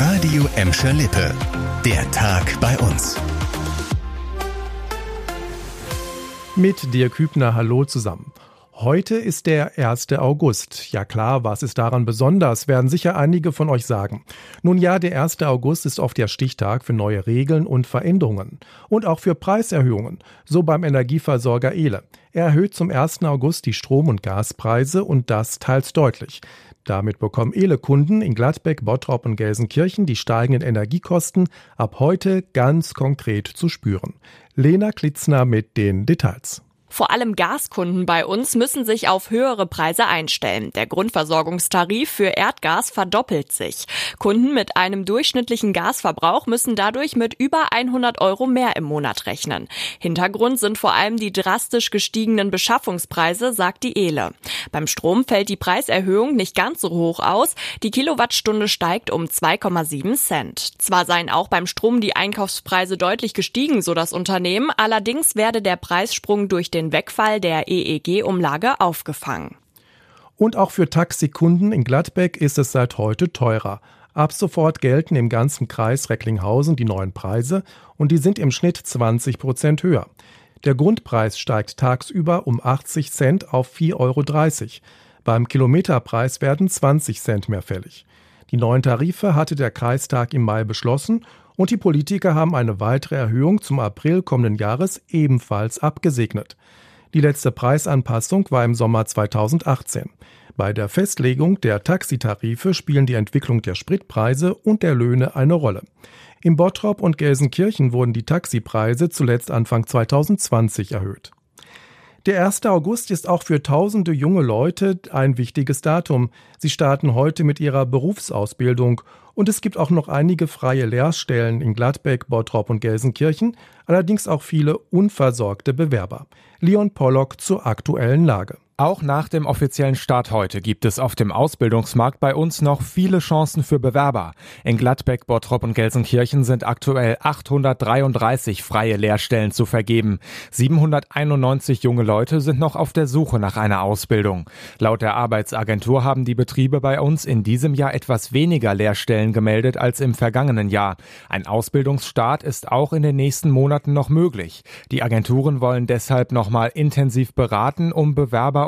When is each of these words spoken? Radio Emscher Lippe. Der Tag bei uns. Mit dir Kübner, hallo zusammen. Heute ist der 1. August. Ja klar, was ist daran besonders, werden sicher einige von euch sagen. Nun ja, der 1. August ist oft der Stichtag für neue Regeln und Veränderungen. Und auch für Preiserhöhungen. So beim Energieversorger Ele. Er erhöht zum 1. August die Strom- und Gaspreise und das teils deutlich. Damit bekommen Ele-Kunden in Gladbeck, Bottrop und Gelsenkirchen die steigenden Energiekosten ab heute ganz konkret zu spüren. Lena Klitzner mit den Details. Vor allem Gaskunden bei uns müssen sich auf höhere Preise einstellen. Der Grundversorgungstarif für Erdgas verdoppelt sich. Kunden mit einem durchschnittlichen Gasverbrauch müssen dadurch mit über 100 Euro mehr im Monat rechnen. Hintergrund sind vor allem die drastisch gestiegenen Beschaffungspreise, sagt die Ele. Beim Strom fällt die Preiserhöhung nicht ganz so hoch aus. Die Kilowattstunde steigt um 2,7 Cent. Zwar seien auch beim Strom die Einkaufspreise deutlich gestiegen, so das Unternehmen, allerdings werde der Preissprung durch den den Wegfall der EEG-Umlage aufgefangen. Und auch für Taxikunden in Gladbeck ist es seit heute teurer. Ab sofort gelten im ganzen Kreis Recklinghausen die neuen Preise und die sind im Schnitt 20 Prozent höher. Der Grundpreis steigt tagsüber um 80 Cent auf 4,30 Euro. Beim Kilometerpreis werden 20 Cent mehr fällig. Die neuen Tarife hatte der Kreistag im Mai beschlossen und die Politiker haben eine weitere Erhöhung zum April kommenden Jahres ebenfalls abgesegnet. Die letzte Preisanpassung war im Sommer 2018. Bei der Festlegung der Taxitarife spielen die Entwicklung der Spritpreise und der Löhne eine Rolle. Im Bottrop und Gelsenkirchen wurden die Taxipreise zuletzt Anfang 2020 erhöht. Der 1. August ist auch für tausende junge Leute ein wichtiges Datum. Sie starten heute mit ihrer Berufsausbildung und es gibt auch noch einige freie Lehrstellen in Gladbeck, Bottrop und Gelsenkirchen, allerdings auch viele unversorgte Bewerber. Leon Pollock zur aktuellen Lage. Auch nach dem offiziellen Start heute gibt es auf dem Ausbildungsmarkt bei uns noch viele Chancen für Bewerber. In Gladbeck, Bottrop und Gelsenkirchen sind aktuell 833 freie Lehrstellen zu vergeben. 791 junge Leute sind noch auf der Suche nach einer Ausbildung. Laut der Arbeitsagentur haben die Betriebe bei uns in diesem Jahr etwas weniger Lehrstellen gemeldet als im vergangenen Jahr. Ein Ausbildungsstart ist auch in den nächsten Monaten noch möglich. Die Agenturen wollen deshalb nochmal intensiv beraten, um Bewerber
Radio 0.00 0.46
Emscher 0.54 0.92
Lippe. 0.92 1.34
Der 1.84 2.08
Tag 2.12 2.60
bei 2.60 2.78
uns. 2.78 3.16
Mit 6.54 6.94
dir 6.94 7.10
Kübner, 7.10 7.56
hallo 7.56 7.84
zusammen. 7.84 8.32
Heute 8.74 9.16
ist 9.16 9.46
der 9.46 9.76
1. 9.76 10.12
August. 10.12 10.92
Ja 10.92 11.04
klar, 11.04 11.42
was 11.42 11.64
ist 11.64 11.78
daran 11.78 12.04
besonders, 12.04 12.68
werden 12.68 12.88
sicher 12.88 13.16
einige 13.16 13.50
von 13.50 13.68
euch 13.68 13.86
sagen. 13.86 14.24
Nun 14.62 14.78
ja, 14.78 15.00
der 15.00 15.20
1. 15.20 15.42
August 15.42 15.84
ist 15.84 15.98
oft 15.98 16.16
der 16.16 16.28
Stichtag 16.28 16.84
für 16.84 16.92
neue 16.92 17.26
Regeln 17.26 17.66
und 17.66 17.88
Veränderungen. 17.88 18.60
Und 18.88 19.04
auch 19.04 19.18
für 19.18 19.34
Preiserhöhungen. 19.34 20.20
So 20.44 20.62
beim 20.62 20.84
Energieversorger 20.84 21.72
Ele. 21.72 22.04
Er 22.30 22.44
erhöht 22.44 22.72
zum 22.72 22.90
1. 22.92 23.24
August 23.24 23.66
die 23.66 23.72
Strom- 23.72 24.06
und 24.06 24.22
Gaspreise 24.22 25.02
und 25.02 25.28
das 25.28 25.58
teils 25.58 25.92
deutlich. 25.92 26.40
Damit 26.88 27.18
bekommen 27.18 27.52
Ele-Kunden 27.52 28.22
in 28.22 28.34
Gladbeck, 28.34 28.82
Bottrop 28.82 29.26
und 29.26 29.36
Gelsenkirchen 29.36 30.06
die 30.06 30.16
steigenden 30.16 30.66
Energiekosten 30.66 31.50
ab 31.76 32.00
heute 32.00 32.40
ganz 32.54 32.94
konkret 32.94 33.46
zu 33.46 33.68
spüren. 33.68 34.14
Lena 34.54 34.90
Klitzner 34.92 35.44
mit 35.44 35.76
den 35.76 36.06
Details. 36.06 36.62
Vor 36.88 37.10
allem 37.10 37.36
Gaskunden 37.36 38.06
bei 38.06 38.24
uns 38.24 38.54
müssen 38.54 38.84
sich 38.84 39.08
auf 39.08 39.30
höhere 39.30 39.66
Preise 39.66 40.06
einstellen. 40.06 40.72
Der 40.74 40.86
Grundversorgungstarif 40.86 42.10
für 42.10 42.28
Erdgas 42.28 42.90
verdoppelt 42.90 43.52
sich. 43.52 43.86
Kunden 44.18 44.54
mit 44.54 44.76
einem 44.76 45.04
durchschnittlichen 45.04 45.72
Gasverbrauch 45.72 46.46
müssen 46.46 46.76
dadurch 46.76 47.16
mit 47.16 47.34
über 47.34 47.72
100 47.72 48.20
Euro 48.20 48.46
mehr 48.46 48.76
im 48.76 48.84
Monat 48.84 49.26
rechnen. 49.26 49.68
Hintergrund 49.98 50.58
sind 50.58 50.78
vor 50.78 50.94
allem 50.94 51.16
die 51.16 51.32
drastisch 51.32 51.90
gestiegenen 51.90 52.50
Beschaffungspreise, 52.50 53.52
sagt 53.52 53.84
die 53.84 53.96
Ele. 53.96 54.32
Beim 54.72 54.86
Strom 54.86 55.24
fällt 55.24 55.48
die 55.48 55.56
Preiserhöhung 55.56 56.36
nicht 56.36 56.54
ganz 56.54 56.80
so 56.80 56.90
hoch 56.90 57.20
aus. 57.20 57.54
Die 57.82 57.90
Kilowattstunde 57.90 58.68
steigt 58.68 59.10
um 59.10 59.24
2,7 59.24 60.14
Cent. 60.16 60.72
Zwar 60.78 61.04
seien 61.04 61.30
auch 61.30 61.48
beim 61.48 61.66
Strom 61.66 62.00
die 62.00 62.16
Einkaufspreise 62.16 62.96
deutlich 62.96 63.34
gestiegen, 63.34 63.82
so 63.82 63.94
das 63.94 64.12
Unternehmen, 64.12 64.70
allerdings 64.76 65.36
werde 65.36 65.62
der 65.62 65.76
Preissprung 65.76 66.48
durch 66.48 66.70
den 66.70 66.77
den 66.78 66.92
Wegfall 66.92 67.40
der 67.40 67.68
EEG-Umlage 67.68 68.80
aufgefangen. 68.80 69.56
Und 70.36 70.56
auch 70.56 70.70
für 70.70 70.88
Taxikunden 70.88 71.72
in 71.72 71.82
Gladbeck 71.82 72.36
ist 72.36 72.58
es 72.58 72.70
seit 72.70 72.96
heute 72.96 73.32
teurer. 73.32 73.80
Ab 74.14 74.32
sofort 74.32 74.80
gelten 74.80 75.16
im 75.16 75.28
ganzen 75.28 75.66
Kreis 75.66 76.08
Recklinghausen 76.08 76.76
die 76.76 76.84
neuen 76.84 77.12
Preise 77.12 77.64
und 77.96 78.12
die 78.12 78.18
sind 78.18 78.38
im 78.38 78.52
Schnitt 78.52 78.76
20 78.76 79.38
Prozent 79.38 79.82
höher. 79.82 80.06
Der 80.64 80.76
Grundpreis 80.76 81.38
steigt 81.38 81.76
tagsüber 81.76 82.46
um 82.46 82.60
80 82.62 83.12
Cent 83.12 83.52
auf 83.52 83.74
4,30 83.76 83.94
Euro. 83.98 84.22
Beim 85.24 85.48
Kilometerpreis 85.48 86.40
werden 86.40 86.68
20 86.68 87.20
Cent 87.20 87.48
mehr 87.48 87.62
fällig. 87.62 88.06
Die 88.50 88.56
neuen 88.56 88.82
Tarife 88.82 89.34
hatte 89.34 89.56
der 89.56 89.70
Kreistag 89.70 90.32
im 90.32 90.42
Mai 90.42 90.64
beschlossen 90.64 91.24
und 91.58 91.72
die 91.72 91.76
Politiker 91.76 92.36
haben 92.36 92.54
eine 92.54 92.78
weitere 92.78 93.16
Erhöhung 93.16 93.60
zum 93.60 93.80
April 93.80 94.22
kommenden 94.22 94.54
Jahres 94.54 95.02
ebenfalls 95.08 95.80
abgesegnet. 95.80 96.56
Die 97.14 97.20
letzte 97.20 97.50
Preisanpassung 97.50 98.46
war 98.50 98.64
im 98.64 98.76
Sommer 98.76 99.06
2018. 99.06 100.08
Bei 100.56 100.72
der 100.72 100.88
Festlegung 100.88 101.60
der 101.60 101.82
Taxitarife 101.82 102.74
spielen 102.74 103.06
die 103.06 103.14
Entwicklung 103.14 103.60
der 103.60 103.74
Spritpreise 103.74 104.54
und 104.54 104.84
der 104.84 104.94
Löhne 104.94 105.34
eine 105.34 105.54
Rolle. 105.54 105.82
Im 106.44 106.54
Bottrop 106.54 107.02
und 107.02 107.18
Gelsenkirchen 107.18 107.92
wurden 107.92 108.12
die 108.12 108.24
Taxipreise 108.24 109.08
zuletzt 109.08 109.50
Anfang 109.50 109.84
2020 109.84 110.92
erhöht. 110.92 111.32
Der 112.26 112.44
1. 112.44 112.66
August 112.66 113.12
ist 113.12 113.28
auch 113.28 113.44
für 113.44 113.62
tausende 113.62 114.12
junge 114.12 114.42
Leute 114.42 114.98
ein 115.12 115.38
wichtiges 115.38 115.82
Datum. 115.82 116.30
Sie 116.58 116.68
starten 116.68 117.14
heute 117.14 117.44
mit 117.44 117.60
ihrer 117.60 117.86
Berufsausbildung 117.86 119.02
und 119.34 119.48
es 119.48 119.60
gibt 119.60 119.76
auch 119.76 119.90
noch 119.90 120.08
einige 120.08 120.48
freie 120.48 120.84
Lehrstellen 120.84 121.60
in 121.60 121.74
Gladbeck, 121.74 122.26
Bottrop 122.26 122.70
und 122.70 122.80
Gelsenkirchen, 122.80 123.56
allerdings 123.86 124.26
auch 124.26 124.42
viele 124.42 124.78
unversorgte 124.78 125.72
Bewerber. 125.72 126.26
Leon 126.58 126.90
Pollock 126.90 127.40
zur 127.40 127.66
aktuellen 127.66 128.24
Lage. 128.24 128.58
Auch 128.80 129.02
nach 129.02 129.28
dem 129.28 129.44
offiziellen 129.44 129.96
Start 129.96 130.30
heute 130.30 130.60
gibt 130.60 130.84
es 130.84 131.00
auf 131.00 131.16
dem 131.16 131.32
Ausbildungsmarkt 131.32 132.20
bei 132.20 132.32
uns 132.32 132.62
noch 132.62 132.80
viele 132.80 133.18
Chancen 133.18 133.64
für 133.64 133.80
Bewerber. 133.80 134.34
In 134.62 134.76
Gladbeck, 134.76 135.26
Bottrop 135.26 135.64
und 135.64 135.74
Gelsenkirchen 135.74 136.44
sind 136.44 136.64
aktuell 136.64 137.16
833 137.20 138.62
freie 138.62 138.96
Lehrstellen 138.96 139.50
zu 139.50 139.66
vergeben. 139.66 140.20
791 140.52 141.82
junge 141.82 142.04
Leute 142.04 142.40
sind 142.40 142.60
noch 142.60 142.76
auf 142.76 142.92
der 142.92 143.08
Suche 143.08 143.40
nach 143.40 143.56
einer 143.56 143.82
Ausbildung. 143.82 144.48
Laut 144.78 145.02
der 145.02 145.16
Arbeitsagentur 145.16 146.04
haben 146.04 146.24
die 146.24 146.36
Betriebe 146.36 146.80
bei 146.80 147.00
uns 147.00 147.24
in 147.24 147.42
diesem 147.42 147.74
Jahr 147.74 147.92
etwas 147.92 148.32
weniger 148.32 148.74
Lehrstellen 148.74 149.32
gemeldet 149.32 149.76
als 149.76 149.98
im 149.98 150.14
vergangenen 150.14 150.68
Jahr. 150.68 150.98
Ein 151.28 151.48
Ausbildungsstart 151.48 152.44
ist 152.44 152.70
auch 152.70 152.92
in 152.92 153.02
den 153.02 153.16
nächsten 153.16 153.50
Monaten 153.50 153.92
noch 153.92 154.08
möglich. 154.08 154.62
Die 154.92 155.02
Agenturen 155.02 155.60
wollen 155.60 155.88
deshalb 155.88 156.30
nochmal 156.30 156.70
intensiv 156.72 157.34
beraten, 157.34 157.90
um 157.90 158.14
Bewerber 158.14 158.67